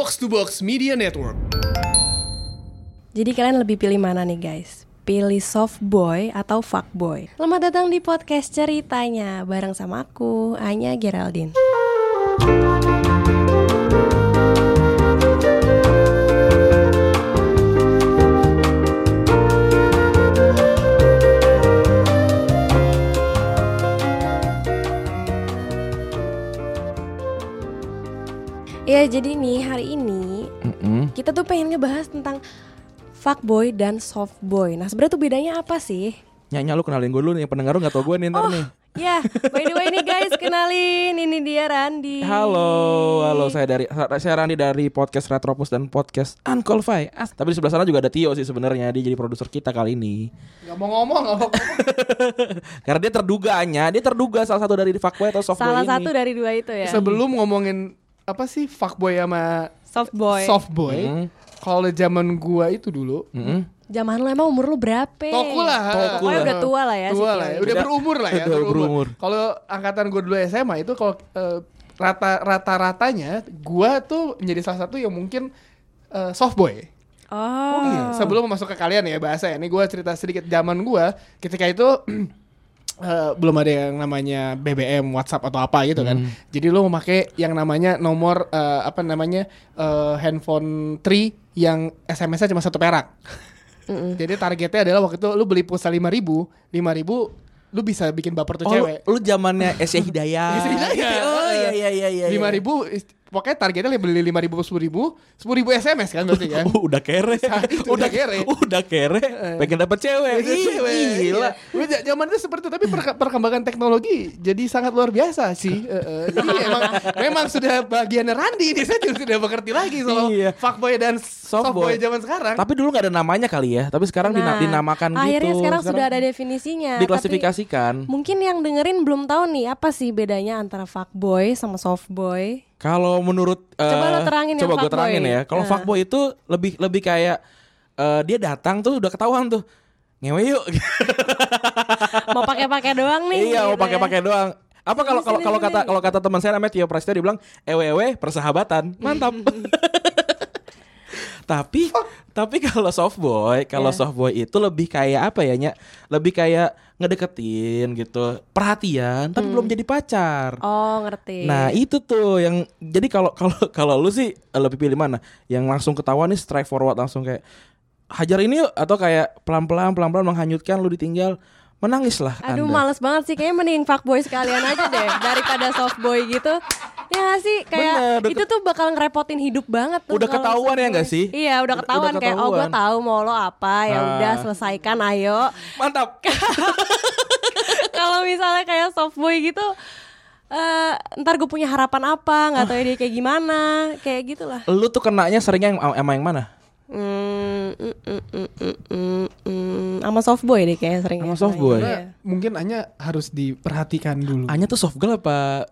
[0.00, 1.36] Box to Box Media Network.
[3.12, 4.88] Jadi kalian lebih pilih mana nih guys?
[5.04, 7.28] Pilih soft boy atau fuck boy?
[7.36, 11.52] Selamat datang di podcast ceritanya bareng sama aku, Anya Geraldine.
[29.00, 31.08] Jadi nih hari ini Mm-mm.
[31.16, 32.36] kita tuh pengen ngebahas tentang
[33.16, 34.76] fuckboy dan soft boy.
[34.76, 36.12] Nah sebenarnya tuh bedanya apa sih?
[36.52, 38.64] Nyanyi lu kenalin gue dulu nih pendengar lu gak tau gue nih ntar nih.
[38.98, 42.26] Ya, by the way nih guys, kenalin ini dia Randi.
[42.26, 43.86] Halo, halo saya dari
[44.18, 47.14] saya Randi dari podcast Retropus dan podcast Unqualified.
[47.14, 49.94] As- Tapi di sebelah sana juga ada Tio sih sebenarnya dia jadi produser kita kali
[49.94, 50.34] ini.
[50.66, 51.52] Gak mau ngomong, gak mau ngomong.
[52.90, 55.90] Karena dia terduganya, dia terduga salah satu dari fuckboy atau softboy Salah ini.
[55.94, 56.90] satu dari dua itu ya.
[56.90, 57.94] Sebelum ngomongin
[58.30, 60.42] apa sih fuckboy sama soft boy.
[60.46, 61.26] soft boy, Mm.
[61.58, 63.66] kalau zaman gua itu dulu, Mm-mm.
[63.90, 65.18] Zaman lu emang umur lu berapa?
[65.18, 65.82] toku lah.
[66.14, 66.40] Toku lah.
[66.40, 67.58] udah tua lah ya Tua lah, ya.
[67.58, 68.44] udah berumur lah ya.
[68.46, 69.06] udah berumur.
[69.18, 71.58] Kalau angkatan gue dulu SMA itu kalau eh,
[71.98, 75.50] rata rata ratanya, gua tuh menjadi salah satu yang mungkin
[76.08, 76.86] eh, soft boy.
[77.30, 78.10] Oh.
[78.14, 81.82] Sebelum masuk ke kalian ya bahasa ya, ini gue cerita sedikit zaman gua ketika itu
[83.00, 86.20] eh, belum ada yang namanya BBM, WhatsApp atau apa gitu kan.
[86.48, 92.60] Jadi lu memakai yang namanya nomor eh, apa namanya eh, handphone tree yang SMS-nya cuma
[92.60, 93.10] satu perak.
[93.90, 97.34] Jadi targetnya adalah waktu itu lu beli pulsa lima ribu, lima ribu
[97.70, 99.06] lu bisa bikin baper tuh Oh, cewek.
[99.06, 100.50] lu zamannya Esya Hidayah.
[100.58, 101.22] Esya Hidayah.
[101.22, 102.26] Oh iya iya iya iya.
[102.26, 102.82] Lima ribu,
[103.30, 105.02] pokoknya targetnya beli lima ribu, sepuluh ribu,
[105.34, 106.64] sepuluh ribu SMS kan berarti kan.
[106.70, 107.38] Oh, udah kere.
[107.38, 108.42] Itu udah kere.
[108.44, 109.22] Udah kere.
[109.62, 110.36] Pengen dapet cewek.
[110.42, 110.94] Cewek.
[111.20, 111.48] Gila.
[111.72, 111.98] Iya.
[112.04, 115.82] Zaman itu seperti itu, tapi perke- perkembangan teknologi jadi sangat luar biasa sih.
[115.90, 116.82] Eh, eh, jadi emang
[117.16, 120.50] memang sudah bagiannya Randi ini saya juga sudah mengerti lagi soal Iya.
[120.52, 121.94] fuckboy dan softboy Softboy.
[121.96, 122.54] zaman sekarang.
[122.54, 123.88] Tapi dulu gak ada namanya kali ya.
[123.88, 125.20] Tapi sekarang Nah, dinamakan gitu.
[125.20, 126.92] Akhirnya sekarang, sudah ada definisinya.
[126.96, 127.94] tapi diklasifikasikan.
[128.06, 132.62] Mungkin yang dengerin belum tahu nih apa sih bedanya antara fuckboy sama softboy.
[132.80, 135.40] Kalau menurut Coba eh, lo terangin yang coba gue terangin ya.
[135.44, 135.68] Kalau Nah.
[135.68, 137.44] fuckboy itu lebih lebih kayak
[137.94, 139.60] eh, dia datang tuh udah ketahuan tuh.
[140.24, 140.64] Ngewe yuk.
[142.36, 143.52] Mau pakai-pakai doang nih.
[143.52, 143.82] iya, mau gitu ya.
[143.84, 144.48] pakai-pakai doang.
[144.80, 145.66] Apa kalau kalau kalau sini.
[145.68, 147.38] kata kalau kata teman saya namanya Tio Prasetyo dia bilang
[147.68, 148.96] ewe-ewe persahabatan.
[148.96, 149.32] Mantap.
[151.50, 151.90] tapi
[152.30, 153.98] tapi kalau softboy, kalau Iya.
[153.98, 155.72] softboy itu lebih kayak apa ya, Nya?
[156.06, 160.60] Lebih kayak ngedeketin gitu, perhatian tapi belum jadi pacar.
[160.60, 161.42] Oh, ngerti.
[161.42, 165.18] Nah itu tuh yang jadi kalau kalau kalau lu sih lebih pilih mana?
[165.46, 167.42] Yang langsung ketahuan nih strike forward langsung kayak
[168.06, 171.38] hajar ini yuk atau kayak pelan pelan pelan pelan menghanyutkan lu ditinggal
[171.78, 172.74] menangis lah Aduh anda.
[172.76, 176.58] males banget sih Kayaknya mending fuckboy sekalian aja deh Daripada softboy gitu
[177.10, 180.76] Ya nggak sih Kayak Bener, udah itu tuh bakal ngerepotin hidup banget tuh Udah ketahuan
[180.76, 181.24] ya nggak sih?
[181.28, 184.04] Iya udah Udah- ketahuan Kayak oh gue tahu mau lo apa Ya Ah.
[184.14, 186.22] udah selesaikan ayo Mantap.
[187.90, 189.62] Kalau misalnya kayak softboy gitu
[190.50, 193.58] eh ntar gue punya harapan apa nggak tahu dia kayak gimana
[194.02, 196.42] kayak gitulah lu tuh kenanya seringnya yang emang yang mana?
[196.90, 199.94] hmm, mm, mm, mm, mm, mm, mm.
[200.02, 201.78] sama softboy deh kayak sering Sama softboy?
[201.78, 202.18] Iya.
[202.26, 204.50] Mungkin hanya harus diperhatikan dulu.
[204.50, 205.70] Anya tuh soft girl apa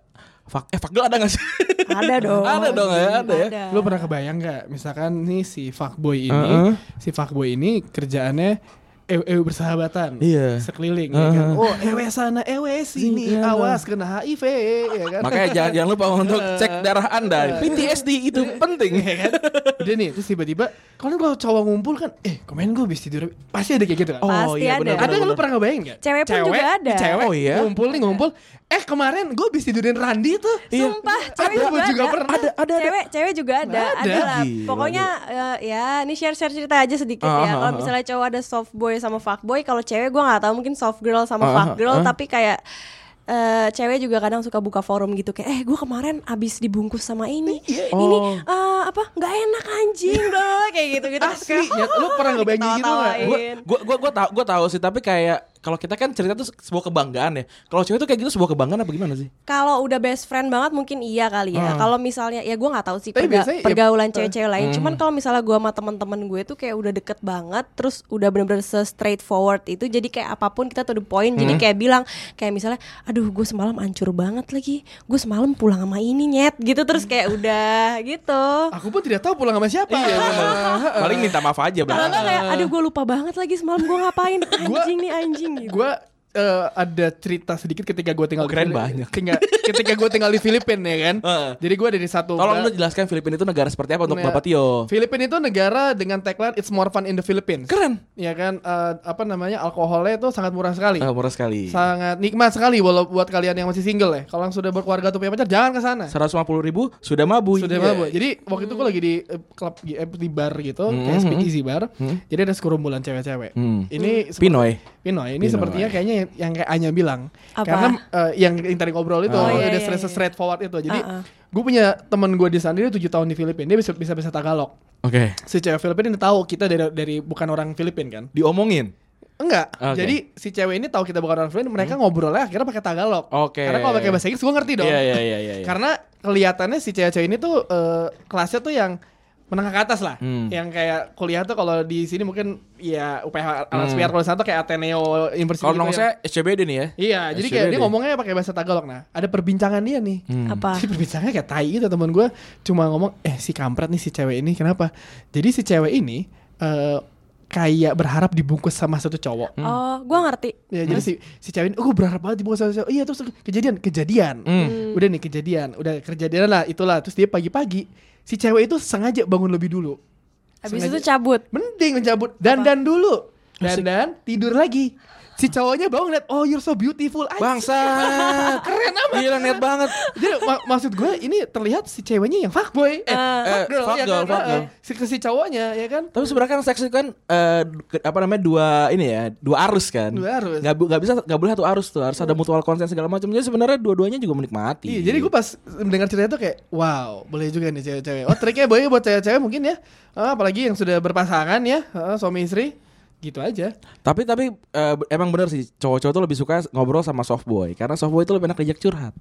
[0.48, 1.44] fuck eh fuck girl ada gak sih?
[1.86, 3.48] ada dong Ada dong ya, ada ya.
[3.70, 6.72] Lu pernah kebayang nggak misalkan nih si fuckboy ini, Heeh.
[6.96, 8.58] si fuckboy ini kerjaannya
[9.08, 10.60] ewe, ewe bersahabatan, Iya.
[10.60, 11.48] sekeliling, ya kan?
[11.54, 13.40] Oh ewe sana, ewe sini, Iya.
[13.48, 14.42] awas kena HIV,
[14.86, 15.20] ya kan?
[15.24, 17.58] Makanya jangan jangan lupa untuk cek darah anda.
[17.58, 18.92] PTSD itu penting.
[18.98, 19.32] ya kan?
[19.78, 23.74] Udah nih, terus tiba-tiba, kalau kalau cowok ngumpul kan, eh kemarin gue habis tidur, pasti
[23.74, 24.20] ada kayak gitu kan?
[24.20, 24.84] Oh Pasti iya ada.
[24.84, 24.96] benar.
[25.00, 25.98] ada nggak lu pernah ngebayang nggak?
[25.98, 26.92] Cewek pun juga ada.
[26.94, 27.56] Cewek Oh iya?
[27.60, 28.30] ngumpul nih ngumpul.
[28.68, 30.56] Eh kemarin gue habis tidurin Randi tuh.
[30.68, 30.92] Iya.
[30.92, 32.12] Sumpah, Ada, cewek juga, juga ada.
[32.12, 32.34] pernah.
[32.34, 32.74] Ada ada ada.
[32.78, 33.96] Cewek, cewek juga ada, Ada.
[34.04, 34.42] ada, lah.
[34.68, 37.48] Pokoknya eh, ya, ini share-share cerita aja sedikit Ah, ya.
[37.48, 37.72] ah, Kalau ah.
[37.72, 41.00] misalnya cowok ada soft boy sama fuck boy, kalau cewek gue nggak tahu mungkin soft
[41.00, 42.04] girl sama Ah, fuck girl, ah.
[42.04, 42.60] tapi kayak
[43.24, 47.28] eh, cewek juga kadang suka buka forum gitu kayak eh gue kemarin abis dibungkus sama
[47.28, 48.16] ini ini
[48.48, 48.77] Oh.
[48.88, 53.16] Apa nggak enak anjing loh kayak gitu gitu Asli, ya, lu pernah ngebayang gitu nggak?
[53.20, 56.46] Gue gue gue gue tahu gue tahu sih tapi kayak kalau kita kan cerita tuh
[56.46, 57.44] sebuah kebanggaan ya.
[57.66, 59.26] Kalau cewek tuh kayak gitu sebuah kebanggaan apa gimana sih?
[59.42, 61.74] Kalau udah best friend banget mungkin iya kali ya.
[61.74, 61.76] Ah.
[61.76, 64.68] Kalau misalnya ya gue nggak tahu sih perga- biasanya ya- pergaulan eh, cewek-cewek lain.
[64.70, 68.62] Cuman kalau misalnya gue sama teman-teman gue tuh kayak udah deket banget, terus udah bener-bener
[68.62, 69.84] se straightforward itu.
[69.84, 71.34] Jadi kayak apa pun kita tuh the point.
[71.34, 72.02] Jadi kayak bilang
[72.34, 74.86] kayak misalnya, aduh gue semalam hancur banget lagi.
[75.04, 76.86] Gue semalam pulang sama ini nyet gitu.
[76.86, 78.44] Terus kayak udah gitu.
[78.78, 79.92] Aku pun tidak tahu pulang sama siapa.
[79.92, 80.16] Iya.
[81.04, 82.10] Paling minta maaf aja Kalau bang.
[82.14, 85.72] kayak, aduh gue lupa banget lagi semalam gue ngapain anjing nih anjing gitu.
[85.82, 85.90] Gue
[86.30, 89.08] eh, ada cerita sedikit ketika gue tinggal Oh, keren di banyak.
[89.10, 91.16] tinggal- ketika gue tinggal di Filipina ya kan.
[91.20, 91.50] Heeh.
[91.58, 94.42] Jadi gue dari satu Tolong lu jelaskan Filipina itu negara seperti apa untuk Nah, Bapak
[94.42, 94.86] Tio.
[94.86, 97.66] Filipina itu negara dengan tagline It's more fun in the Philippines.
[97.66, 98.00] Keren.
[98.14, 100.98] Ya kan eh, apa namanya alkoholnya itu sangat murah sekali.
[100.98, 101.68] Ah, murah sekali.
[101.68, 104.22] Sangat nikmat sekali walau buat kalian yang masih single ya.
[104.26, 106.06] Kalau yang sudah berkeluarga atau punya pacar jangan ke sana.
[106.06, 106.28] 150
[106.60, 107.60] ribu sudah mabui.
[107.60, 108.08] Sudah mabuk.
[108.08, 111.24] Jadi waktu itu gue lagi di eh, klub eh, di bar gitu, Hmm, kayak hmm,
[111.24, 111.82] speakeasy bar.
[112.26, 113.52] Jadi ada sekerumbulan cewek-cewek.
[113.52, 113.84] Hmm.
[113.86, 114.80] Ini Pinoy.
[115.00, 115.30] Pinoy.
[115.30, 115.50] Ini Pinoy.
[115.50, 117.20] sepertinya kayaknya yang, yang kayak Anya bilang.
[117.54, 117.66] Apa?
[117.66, 120.10] Karena eh, yang, yang tadi ngobrol itu Oh, iya, ada iya, straight, iya.
[120.10, 120.78] straight forward itu.
[120.82, 121.22] Jadi Uh-uh.
[121.24, 123.66] gue punya temen gue di sana dia 7 tahun di Filipina.
[123.70, 124.74] Dia bisa bisa bisa Tagalog.
[125.06, 125.32] Oke.
[125.46, 128.24] Si cewek Filipina ini tahu kita dari dari bukan orang Filipina kan?
[128.34, 128.90] Diomongin.
[129.38, 129.70] Enggak.
[129.78, 129.98] Oke.
[130.02, 133.30] Jadi si cewek ini tahu kita bukan orang Filipina, mereka ngobrolnya akhirnya pakai Tagalog.
[133.30, 133.62] Oke.
[133.62, 134.90] Karena kalau pakai bahasa Inggris gue ngerti dong.
[134.90, 135.54] Iya iya iya iya.
[135.62, 135.66] iya.
[135.66, 138.98] Karena kelihatannya si cewek-cewek ini tuh eh, kelasnya tuh yang
[139.48, 140.16] menengah ke atas lah.
[140.16, 140.46] Hmm.
[140.48, 143.72] Yang kayak kuliah tuh kalau di sini mungkin ya UPH Hmm.
[143.72, 145.00] Alaspir kalau di sana tuh kayak Ateneo
[145.32, 145.96] University Kalau gitu ya.
[145.96, 146.86] saya SCBD nih ya.
[146.94, 147.72] Iya, jadi kayak SCBD.
[147.72, 148.84] dia ngomongnya pakai bahasa Tagalog.
[148.84, 150.18] Nah, ada perbincangan dia nih.
[150.24, 150.52] Hmm.
[150.52, 150.76] Apa?
[150.76, 152.26] Jadi perbincangannya kayak tai gitu teman gue
[152.62, 154.92] cuma ngomong eh si kampret nih si cewek ini kenapa?
[155.28, 156.28] Jadi si cewek ini
[156.58, 156.98] eh
[157.48, 159.56] kayak berharap dibungkus sama satu cowok.
[159.56, 160.52] Oh, gua ngerti.
[160.68, 162.90] Ya, jadi si si cewek oh gue berharap banget dibungkus sama cowok.
[162.92, 164.36] Iya, terus kejadian, kejadian.
[164.44, 164.92] Hmm.
[164.92, 167.00] Udah nih kejadian, udah kejadian lah itulah.
[167.00, 167.88] Terus dia pagi-pagi
[168.20, 169.96] si cewek itu sengaja bangun lebih dulu.
[170.60, 171.40] Habis Sengaja- itu cabut.
[171.48, 173.32] Mending mencabut dandan dulu.
[173.58, 174.94] Dandan tidur lagi.
[175.38, 177.22] Si cowoknya bangun liat, oh you're so beautiful.
[177.24, 177.38] Anjing.
[177.38, 177.78] Bangsa.
[178.66, 179.16] Keren amat.
[179.16, 179.86] Gila net banget.
[180.12, 183.00] Jadi ma- maksud gue ini terlihat si ceweknya yang fuckboy.
[183.00, 184.26] Eh, Eh, fuck girl, fuck ya girl, kan?
[184.26, 184.62] fuck Eh, girl.
[184.82, 186.02] Si, si cowoknya ya kan.
[186.10, 189.88] Tapi sebenarnya kan seks itu kan eh, ke- apa namanya dua ini ya dua arus
[189.88, 190.10] kan.
[190.10, 190.58] Dua arus.
[190.58, 193.30] Nggak, nggak bisa nggak boleh satu arus tuh harus ada mutual consent segala macam.
[193.30, 194.90] Jadi sebenarnya dua-duanya juga menikmati.
[194.90, 198.26] Iya, jadi gue pas mendengar cerita itu kayak wow, boleh juga nih cewek-cewek.
[198.26, 199.78] Oh, triknya boleh buat cewek-cewek mungkin ya.
[200.12, 202.74] Ah, apalagi yang sudah berpasangan ya, ah, suami istri.
[203.18, 203.74] Gitu aja.
[204.02, 207.98] Tapi tapi eh, emang bener sih cowok-cowok tuh lebih suka ngobrol sama soft boy karena
[207.98, 209.14] soft boy itu lebih enak diajak curhat.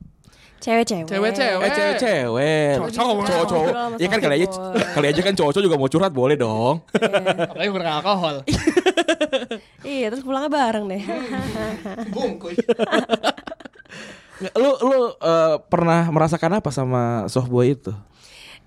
[0.58, 1.06] Cewek-cewek.
[1.06, 1.66] Cewek-cewek.
[1.66, 2.74] Eh cewek-cewek.
[2.82, 3.26] Cowok-cowok.
[3.30, 3.70] Cowok-cowok.
[3.70, 4.48] Ngobrol sama Ya kan kali aja
[4.98, 6.76] kali aja kan cowok-cowok juga mau curhat boleh dong.
[6.94, 8.36] Apalagi kurang alkohol.
[9.88, 11.04] Iya, terus pulangnya bareng deh.
[12.14, 12.60] Bungkus.
[14.54, 17.94] lu lu eh, pernah merasakan apa sama soft boy itu?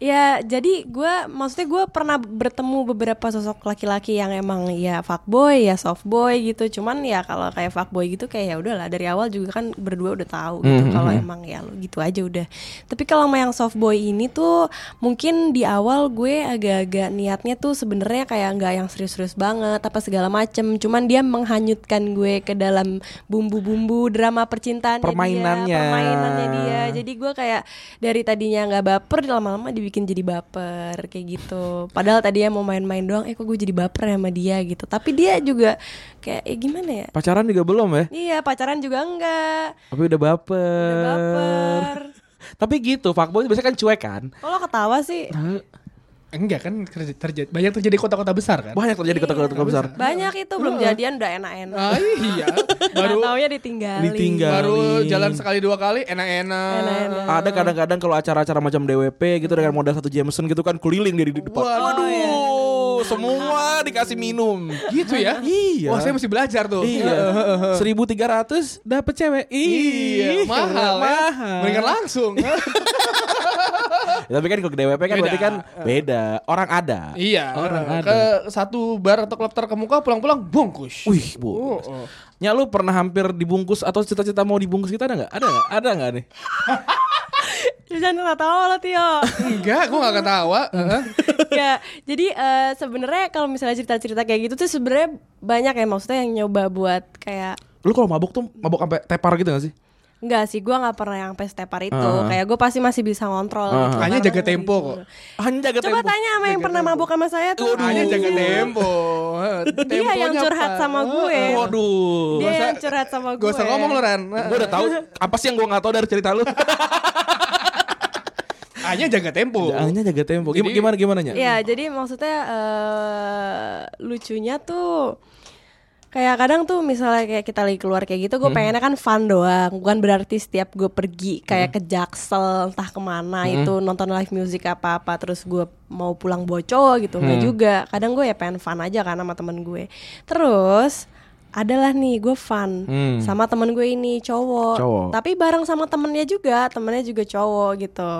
[0.01, 5.77] Ya, jadi gue maksudnya gue pernah bertemu beberapa sosok laki-laki yang emang ya fuckboy, ya
[5.77, 6.81] softboy gitu.
[6.81, 10.25] Cuman ya kalau kayak fuckboy gitu kayak ya udahlah dari awal juga kan berdua udah
[10.25, 10.93] tahu gitu Mhm.
[10.97, 12.47] kalau emang ya gitu aja udah.
[12.89, 18.25] Tapi kalau sama yang softboy ini tuh mungkin di awal gue agak-agak niatnya tuh sebenarnya
[18.25, 20.81] kayak nggak yang serius-serius banget apa segala macem.
[20.81, 25.69] Cuman dia menghanyutkan gue ke dalam bumbu-bumbu drama percintaan Permainannya.
[25.69, 26.81] dia, permainannya dia.
[26.97, 27.69] Jadi gue kayak
[28.01, 31.91] dari tadinya nggak baper lama-lama dibikin jadi baper kayak gitu.
[31.91, 34.87] Padahal tadinya mau main-main doang, eh kok gue jadi baper sama dia gitu.
[34.87, 35.75] Tapi dia juga
[36.23, 37.07] kayak eh gimana ya?
[37.11, 38.05] Pacaran juga belum ya?
[38.15, 39.67] Iya pacaran juga enggak.
[39.91, 40.95] Tapi udah baper.
[40.95, 41.99] Udah baper.
[42.61, 44.23] Tapi gitu, fuckboy biasanya kan cuek kan.
[44.39, 45.27] Kalau ketawa sih
[46.31, 48.75] Enggak kan terjadi, terjadi banyak terjadi di kota-kota besar kan?
[48.79, 49.85] Banyak terjadi kota-kota besar.
[49.99, 51.77] banyak itu belum jadian udah enak-enak.
[51.77, 52.47] Ah, iya.
[52.99, 54.07] Baru taunya ditinggalin.
[54.15, 54.51] Ditinggal.
[54.51, 57.27] baru jalan sekali dua kali enak-enak.
[57.27, 61.27] Ada kadang-kadang kalau acara-acara macam DWP gitu dengan modal satu Jameson gitu kan keliling dia
[61.27, 61.67] di depan.
[61.67, 62.51] Waduh.
[63.01, 64.69] Waduh, semua dikasih minum.
[64.93, 65.41] Gitu ya?
[65.41, 65.89] Iya.
[65.89, 66.85] Wah, saya mesti belajar tuh.
[66.85, 67.81] Iya.
[67.81, 69.47] 1300 dapat cewek.
[69.49, 71.01] Iya, mahal, ya.
[71.01, 71.59] mahal.
[71.65, 72.33] Mendingan langsung.
[74.31, 75.23] Ya, tapi kan kalau ke DWP kan Beda.
[75.27, 76.23] berarti kan beda.
[76.47, 77.01] Orang ada.
[77.19, 78.07] iya, Orang ada.
[78.07, 81.03] ke satu bar atau klub terkemuka pulang-pulang bungkus.
[81.11, 81.51] Wih, bu.
[81.51, 82.07] Oh, oh.
[82.39, 85.33] Nya lu pernah hampir dibungkus atau cita-cita mau dibungkus kita ada nggak?
[85.35, 85.67] Ada nggak?
[85.75, 86.25] Ada nggak nih?
[87.91, 89.09] Jangan ketawa lo Tio.
[89.51, 90.61] Enggak, gua gak ketawa.
[90.71, 91.03] Heeh.
[91.59, 91.73] ya
[92.07, 96.71] jadi eh, sebenarnya kalau misalnya cerita-cerita kayak gitu tuh sebenarnya banyak ya maksudnya yang nyoba
[96.71, 99.73] buat kayak Lu kalau mabuk tuh mabuk sampai tepar gitu gak sih?
[100.21, 101.97] Enggak sih, gua nggak pernah yang sampai stepar itu.
[101.97, 102.29] Ah.
[102.29, 103.73] Kayak gue pasti masih bisa ngontrol.
[103.73, 103.89] Ah.
[103.89, 103.97] gitu.
[104.05, 104.97] Hanya jaga tempo kok.
[105.41, 106.11] Hanya jaga Coba tempo.
[106.13, 107.73] tanya sama yang pernah mabuk sama saya tuh.
[107.81, 108.91] Hanya jaga tempo.
[109.89, 111.41] Dia yang curhat sama gue.
[111.57, 112.37] Waduh.
[112.45, 113.49] Dia yang curhat sama gue.
[113.49, 114.21] Gak usah ngomong lu Ran.
[114.29, 116.45] Gue udah tahu apa sih yang gue nggak tahu dari cerita lu.
[118.91, 119.73] Hanya jaga tempo.
[119.73, 120.53] Hanya jaga tempo.
[120.53, 121.33] Gimana gimana gimana nya?
[121.33, 125.17] Iya, jadi maksudnya eh, lucunya tuh
[126.11, 129.71] kayak kadang tuh misalnya kayak kita lagi keluar kayak gitu, gue pengennya kan fun doang,
[129.73, 134.67] bukan berarti setiap gue pergi kayak ke Jaksel entah ke mana itu nonton live music
[134.67, 137.75] apa apa, terus gue mau pulang boco gitu, nggak juga.
[137.87, 139.87] Kadang gue ya pengen fun aja kan sama temen gue.
[140.27, 141.07] Terus
[141.51, 143.19] adalah nih gue fun Hmm.
[143.19, 145.07] sama temen gue ini cowok, Cowok.
[145.11, 148.13] tapi bareng sama temennya juga, temennya juga cowok gitu.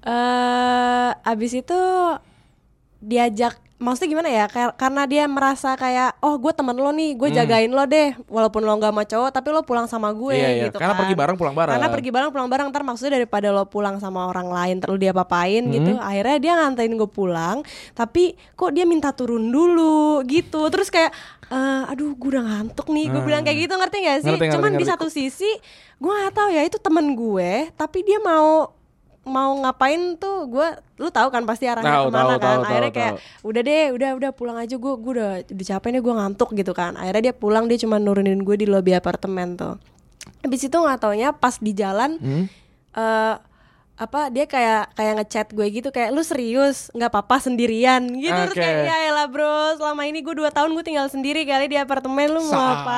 [0.00, 1.80] eh abis itu
[3.00, 7.18] diajak maksudnya gimana ya Kar- karena dia merasa kayak oh gue temen lo nih Hmm.
[7.18, 10.48] gue jagain lo deh walaupun lo nggak sama cowok tapi lo pulang sama gue Iya,
[10.48, 10.64] iya.
[10.66, 11.00] gitu Karena kan.
[11.00, 11.72] pergi bareng, pulang bareng.
[11.74, 15.10] karena pergi bareng pulang bareng ntar maksudnya daripada lo pulang sama orang lain terus dia
[15.10, 16.02] papain gitu Hmm.
[16.02, 17.56] akhirnya dia nganterin gue pulang
[17.92, 21.10] tapi kok dia minta turun dulu gitu terus kayak
[21.48, 24.28] "Eh, aduh gue udah ngantuk nih gue bilang kayak gitu ngerti gak sih Hmm.
[24.30, 24.92] Ngerti, ngerti, cuman di ngerti.
[24.92, 25.50] satu sisi
[25.96, 28.76] gue nggak tahu ya itu temen gue tapi dia mau
[29.20, 32.40] mau ngapain tuh gue lu tahu kan pasti arahnya Tahu, ke mana tahu, kan?
[32.40, 33.12] tahu, akhirnya kayak
[33.44, 36.72] udah deh udah udah pulang aja gue gue udah udah capek nih gue ngantuk gitu
[36.72, 36.96] kan.
[36.96, 39.76] Akhirnya dia pulang dia cuma nurunin gue di lobi apartemen tuh.
[40.40, 42.44] Habis itu nggak taunya pas di jalan Hmm?
[42.90, 43.34] eh
[44.00, 46.88] apa dia kayak kayak ngechat gue gitu kayak lu serius?
[46.96, 48.00] Nggak apa-apa sendirian.
[48.16, 48.64] Gitu terus Oke.
[48.64, 52.32] kayak ya elah bro selama ini gue dua tahun gue tinggal sendiri kali di apartemen
[52.32, 52.96] lu mau apa?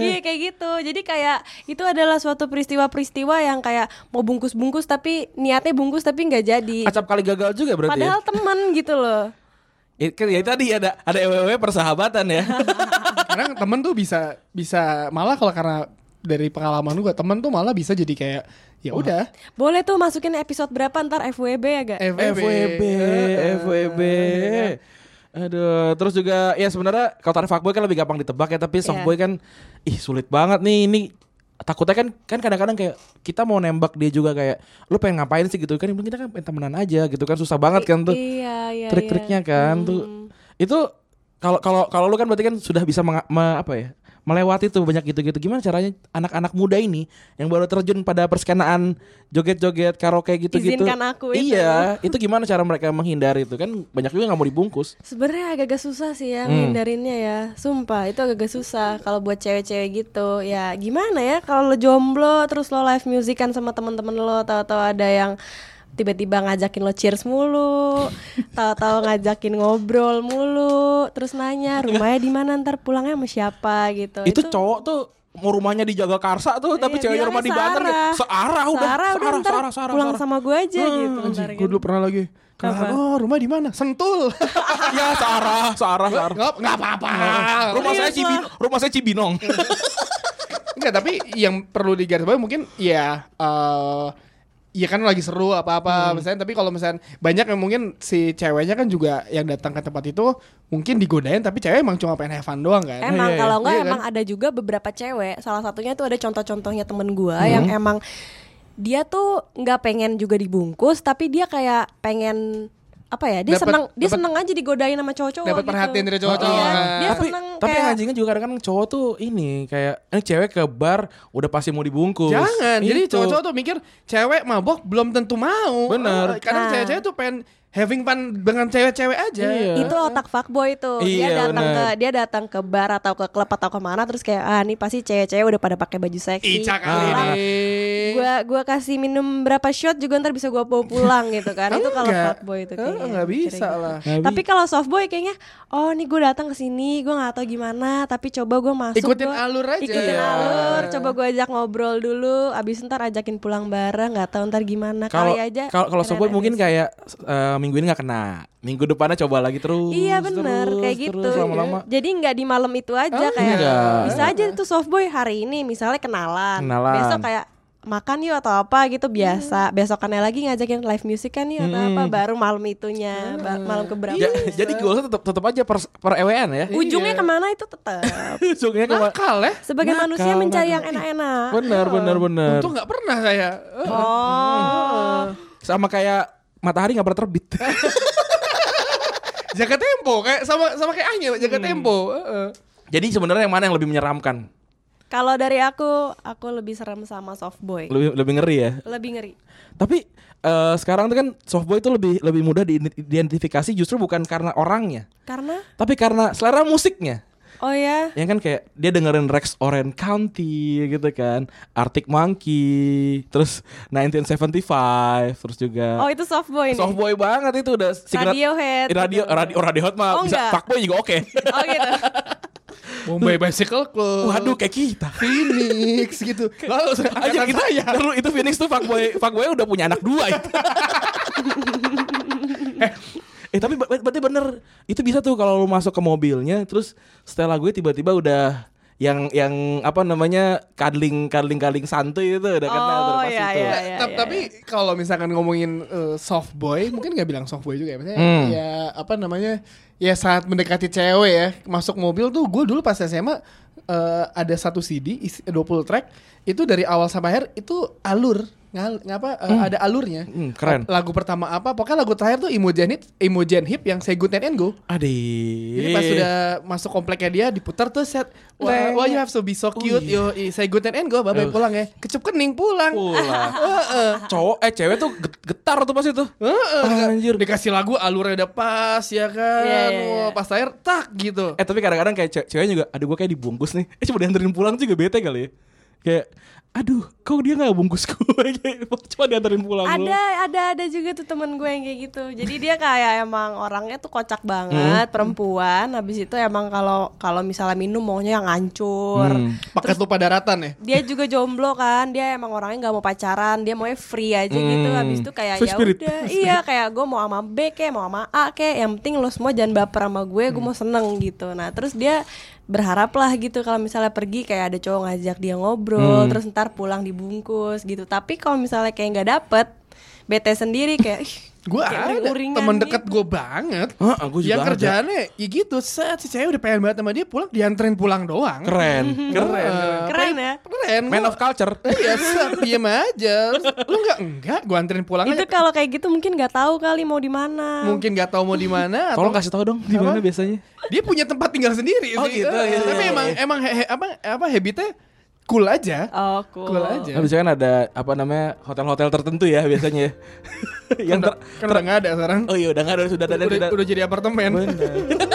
[0.00, 0.70] iya kayak gitu.
[0.80, 6.44] Jadi kayak itu adalah suatu peristiwa-peristiwa yang kayak mau bungkus-bungkus tapi niatnya bungkus tapi nggak
[6.48, 6.80] jadi.
[6.88, 8.26] Acap kali gagal juga berarti padahal ya.
[8.26, 9.24] temen gitu loh.
[9.98, 12.42] Ya, ya tadi ada ada EWW persahabatan ya.
[13.28, 17.92] Kadang temen tuh bisa bisa malah kalau karena dari pengalaman gue temen tuh malah bisa
[17.92, 18.42] jadi kayak
[18.78, 19.30] ya udah.
[19.54, 22.00] Boleh tuh masukin episode berapa ntar FWB ya gak?
[22.00, 22.80] FWB,
[23.58, 24.00] FWB.
[25.28, 29.14] Aduh, terus juga ya sebenarnya kalau tarik fuckboy kan lebih gampang ditebak ya, tapi softboy
[29.14, 29.36] kan
[29.84, 31.00] ih sulit banget nih ini
[31.58, 35.58] takutnya kan kan kadang-kadang kayak kita mau nembak dia juga kayak lu pengen ngapain sih?
[35.58, 38.14] gitu kan yang penting kita kan pengen temenan aja gitu kan susah banget kan tuh
[38.14, 39.46] iya iya trik-triknya iya.
[39.46, 39.84] kan Hmm.
[39.84, 40.00] tuh
[40.54, 40.78] itu
[41.38, 43.88] kalau kalau kalau lu kan berarti kan sudah bisa menga- me- apa ya
[44.28, 47.08] melewati tuh banyak gitu-gitu gimana caranya anak-anak muda ini
[47.40, 48.92] yang baru terjun pada perskenaan
[49.32, 51.52] joget-joget karaoke gitu-gitu Izinkan aku itu.
[51.52, 55.80] iya itu gimana cara mereka menghindari itu kan banyak juga nggak mau dibungkus Sebenarnya agak-agak
[55.80, 56.72] susah sih ya Hmm.
[56.74, 57.38] ya.
[57.56, 60.40] Sumpah, itu agak-agak susah kalau buat cewek-cewek gitu.
[60.42, 64.80] Ya gimana ya kalau lo jomblo terus lo live music kan sama teman-teman lo tahu-tahu
[64.92, 65.32] ada yang
[65.98, 68.06] tiba-tiba ngajakin lo cheers mulu,
[68.50, 70.78] tahu-tahu ngajakin ngobrol mulu,
[71.10, 74.22] terus nanya rumahnya di mana ntar pulangnya sama siapa gitu.
[74.22, 75.00] itu, cowok tuh
[75.36, 77.90] mau rumahnya di Jagakarsa tuh tapi Iya, ceweknya bilangnya rumah di Banten searah.
[77.90, 78.16] gitu.
[78.16, 80.20] searah udah Searah udah ntar searah, searah, pulang searah.
[80.20, 81.18] sama gue aja gitu.
[81.20, 81.66] Anjing, ntar gue kan.
[81.66, 82.24] dulu pernah lagi
[82.58, 82.90] Kenapa?
[82.90, 83.68] Oh rumah di mana?
[83.70, 84.34] Sentul.
[84.98, 87.10] ya searah searah searah Nggak nggak apa-apa.
[87.70, 89.32] rumah saya Cibinong rumah saya Cibinong
[90.74, 94.06] Enggak, tapi yang perlu digarisbawahi mungkin ya eh
[94.78, 98.86] Iya kan lagi seru apa-apa misalnya tapi kalau misalnya banyak yang mungkin si ceweknya kan
[98.86, 102.62] juga yang datang ke tempat itu mungkin digodain tapi cewek emang cuma pengen have fun
[102.62, 103.02] doang kan.
[103.02, 103.40] Emang Iya, iya.
[103.40, 103.88] kalau enggak Iya kan?
[103.90, 105.42] emang ada juga beberapa cewek.
[105.42, 107.50] Salah satunya itu ada contoh-contohnya temen gua Hmm.
[107.50, 107.98] yang emang
[108.78, 112.70] dia tuh nggak pengen juga dibungkus tapi dia kayak pengen
[113.08, 115.70] apa ya dia Dapet- seneng dia dapet- seneng aja digodain sama cowok-cowok Dapat gitu.
[115.70, 116.52] perhatian dari cowok-cowok.
[116.52, 116.76] Iya, kan.
[116.76, 120.62] dia tapi seneng tapi kayak anjingnya juga kadang-kadang cowok tuh ini kayak ini cewek ke
[120.64, 121.00] bar
[121.30, 122.78] udah pasti mau dibungkus Jangan.
[122.80, 123.12] Jadi Itu.
[123.16, 125.88] cowok-cowok tuh mikir cewek mabok belum tentu mau.
[125.88, 126.36] Bener.
[126.36, 126.70] Eh, Kadang Nah.
[126.70, 127.36] cewek-cewek tuh pengen
[127.78, 129.46] having fun dengan cewek-cewek aja.
[129.48, 129.74] Iya.
[129.78, 131.76] itu otak fuckboy tuh Iya, dia datang bener.
[131.76, 134.74] ke dia datang ke bar atau ke klub atau ke mana terus kayak ah ini
[134.74, 137.32] pasti cewek-cewek udah pada pakai baju seksi Ica kali Ah.
[137.32, 137.38] ini.
[138.12, 141.88] gua gua kasih minum berapa shot juga ntar bisa gua bawa pulang gitu kan itu
[141.88, 142.26] kalau Enggak.
[142.34, 143.78] fuckboy itu Eh, kayaknya nggak bisa gitu.
[143.78, 143.96] lah.
[144.02, 145.34] Tapi kalau softboy kayaknya
[145.68, 149.28] oh nih gue datang ke sini gue nggak tahu gimana tapi coba gue masuk Ikutin
[149.28, 149.78] gua- alur aja.
[149.78, 150.24] ikutin Iya.
[150.26, 155.06] alur coba gue ajak ngobrol dulu abis ntar ajakin pulang bareng nggak tahu ntar gimana
[155.06, 156.88] kalau kali aja kalau kalau softboy mungkin kayak
[157.22, 158.22] eh, minggu ini nggak kena
[158.58, 161.28] minggu depannya coba lagi terus Iya bener terus, kayak terus, gitu.
[161.38, 164.00] lama-lama Jadi nggak di malam itu aja Oh, kayak enggak.
[164.06, 166.58] bisa aja tuh softboy hari ini misalnya kenalan.
[166.60, 166.94] Kenalan.
[166.98, 167.46] Besok kayak
[167.80, 169.70] makan yuk atau apa gitu biasa.
[169.70, 174.18] Besokannya lagi ngajakin live music kan yuk atau apa baru malam itunya ba- malam keberapa.
[174.18, 178.02] Ja- jadi gue tetap tetap aja per, per EWN ya Ujungnya ke mana itu tetap.
[178.44, 179.52] ujungnya ke Nakal ya.
[179.62, 180.74] Sebagai Nakal, manusia mencari nakal.
[180.74, 181.48] yang enak-enak.
[181.54, 183.48] bener bener bener Untung nggak pernah saya.
[183.78, 185.20] Eh, Oh.
[185.58, 187.46] sama kayak matahari nggak pernah terbit
[189.58, 192.12] Jaga tempo kayak sama sama kayak Anya jaga tempo.
[192.12, 192.48] Heeh.
[192.88, 194.46] jadi sebenarnya yang mana yang lebih menyeramkan
[195.08, 197.88] Kalau dari aku, aku lebih serem sama softboy.
[197.88, 199.32] lebih lebih ngeri ya Lebih ngeri.
[199.74, 200.04] Tapi
[200.44, 205.64] eh, sekarang tuh kan softboy itu lebih lebih mudah diidentifikasi justru bukan karena orangnya, Karena
[205.74, 207.24] tapi karena selera musiknya.
[207.60, 210.54] Oh ya, Yang kan kayak dia dengerin Rex Orange County
[210.86, 212.66] gitu kan, Arctic Monkey,
[213.28, 214.62] terus 1975,
[215.36, 216.78] terus juga oh itu softboy nih.
[216.78, 218.86] softboy banget itu udah secret- Radiohead.
[218.90, 219.34] radio gitu.
[219.34, 220.52] radio Radiohead mah Oh, bisa enggak.
[220.52, 221.16] fuckboy juga oke.
[221.48, 221.90] Oh gitu.
[223.00, 224.28] Bombay Bicycle Club.
[224.28, 225.08] Waduh kayak kita.
[225.12, 226.48] Phoenix gitu.
[226.68, 227.84] Lalu Aja kita ya.
[227.90, 230.48] Dulu itu Phoenix tuh fuckboy fuckboy udah punya anak dua itu.
[232.78, 232.92] eh,
[233.58, 237.58] eh tapi ber- berarti bener itu bisa tuh kalau lu masuk ke mobilnya terus setelah
[237.58, 243.18] gue tiba-tiba udah yang yang apa namanya kadling kadling kadling santuy itu udah kenal Oh,
[243.20, 243.58] pas iya, itu.
[243.62, 243.96] iya.
[243.96, 247.96] Ta- tapi kalau misalkan ngomongin eh, soft boy, mungkin nggak bilang soft boy juga ya.
[247.96, 248.46] Maksudnya Hmm.
[248.48, 249.62] ya apa namanya?
[249.98, 253.38] Ya saat mendekati cewek ya, masuk mobil tuh gue dulu pas SMA
[253.86, 256.10] eh, ada satu CD isi 20 track
[256.42, 260.22] itu dari awal sampai akhir itu alur ngal ngapa eh, ada alurnya.
[260.24, 260.84] Hmm, keren.
[260.84, 261.72] Lagu pertama apa?
[261.72, 264.76] Pokoknya lagu terakhir tuh Imogen Hip, Imogen Hip yang Say Good Night and Go.
[264.84, 265.72] Adik.
[265.74, 269.52] Jadi pas sudah masuk kompleknya dia diputar tuh set why, why you have to be
[269.52, 272.52] so cute yo i- say good night and go bye bye pulang ya kecup kening
[272.52, 273.50] pulang pulang.
[274.28, 276.24] Cowok eh cewek tuh get- getar tuh pas itu.
[276.38, 277.34] Heeh, Anjir.
[277.34, 280.16] dikasih lagu alurnya udah pas ya kan Iya, iya, iya.
[280.20, 283.32] Wah, pas akhir tak gitu Eh tapi kadang-kadang kayak ce- cewek juga, aduh gue kayak
[283.32, 283.88] dibungkus nih.
[284.00, 285.50] Eh coba dianterin pulang juga bete kali ya.
[285.98, 286.24] Kayak,
[286.70, 288.16] aduh kok dia nggak bungkus gue?
[288.56, 290.06] Kayak, coba dianterin pulang dulu.
[290.06, 292.22] ada ada ada juga tuh temen gue yang kayak gitu.
[292.32, 295.90] Jadi dia kayak emang orangnya tuh kocak banget perempuan.
[295.90, 299.58] Habis itu emang kalau kalau misalnya minum maunya yang hancur Hmm.
[299.70, 300.70] pakai lupa daratan ya?
[300.78, 302.08] dia juga jomblo kan.
[302.08, 303.60] Dia emang orangnya nggak mau pacaran.
[303.60, 304.86] Dia maunya free aja gitu.
[304.86, 304.96] Hmm.
[304.96, 306.20] habis itu kayak ya udah.
[306.38, 309.50] Iya kayak gue mau sama B kayak mau sama A kayak yang penting lo semua
[309.50, 310.44] jangan baper sama gue.
[310.48, 311.52] Gue mau seneng gitu.
[311.52, 312.22] Nah terus dia
[312.64, 316.28] berharap lah gitu kalau misalnya pergi kayak ada cowok ngajak dia ngobrol.
[316.28, 319.66] Terus ntar pulang dibungkus gitu tapi kalau misalnya kayak nggak dapet
[320.24, 321.34] bete sendiri kayak ih,
[321.64, 323.10] gue ada temen dekat gitu.
[323.10, 324.68] gue banget Hah, aku juga yang ada.
[324.68, 328.60] kerjaannya ya gitu set si cewek udah pengen banget sama dia pulang dianterin pulang doang
[328.60, 329.72] Keren, keren.
[329.72, 330.00] Heeh.
[330.06, 331.72] keren ya keren Man gua- of culture.
[331.94, 333.36] Iya, set, diem aja.
[333.82, 337.16] Lu enggak enggak, gua anterin pulang itu kalau kayak gitu mungkin nggak tahu kali mau
[337.16, 340.18] di mana Mungkin nggak tahu mau di mana atau Tolong kasih tahu dong di mana
[340.18, 340.60] biasanya.
[340.86, 342.44] dia punya tempat tinggal sendiri Oh, sih.
[342.44, 342.84] gitu, Eh, gitu.
[342.86, 344.92] Tapi emang emang he, he- apa apa habitnya
[345.48, 346.12] cool aja.
[346.12, 347.12] oh cool, Cool aja.
[347.16, 350.04] Nah, biasanya kan ada apa namanya hotel-hotel tertentu ya biasanya.
[350.04, 350.12] ya.
[351.08, 352.40] yang Kan udah, ter- kan udah nggak ada sekarang.
[352.52, 353.68] Oh iya udah nggak ada sudah ada udah, sudah.
[353.72, 354.50] udah jadi apartemen.
[354.52, 354.92] Bener.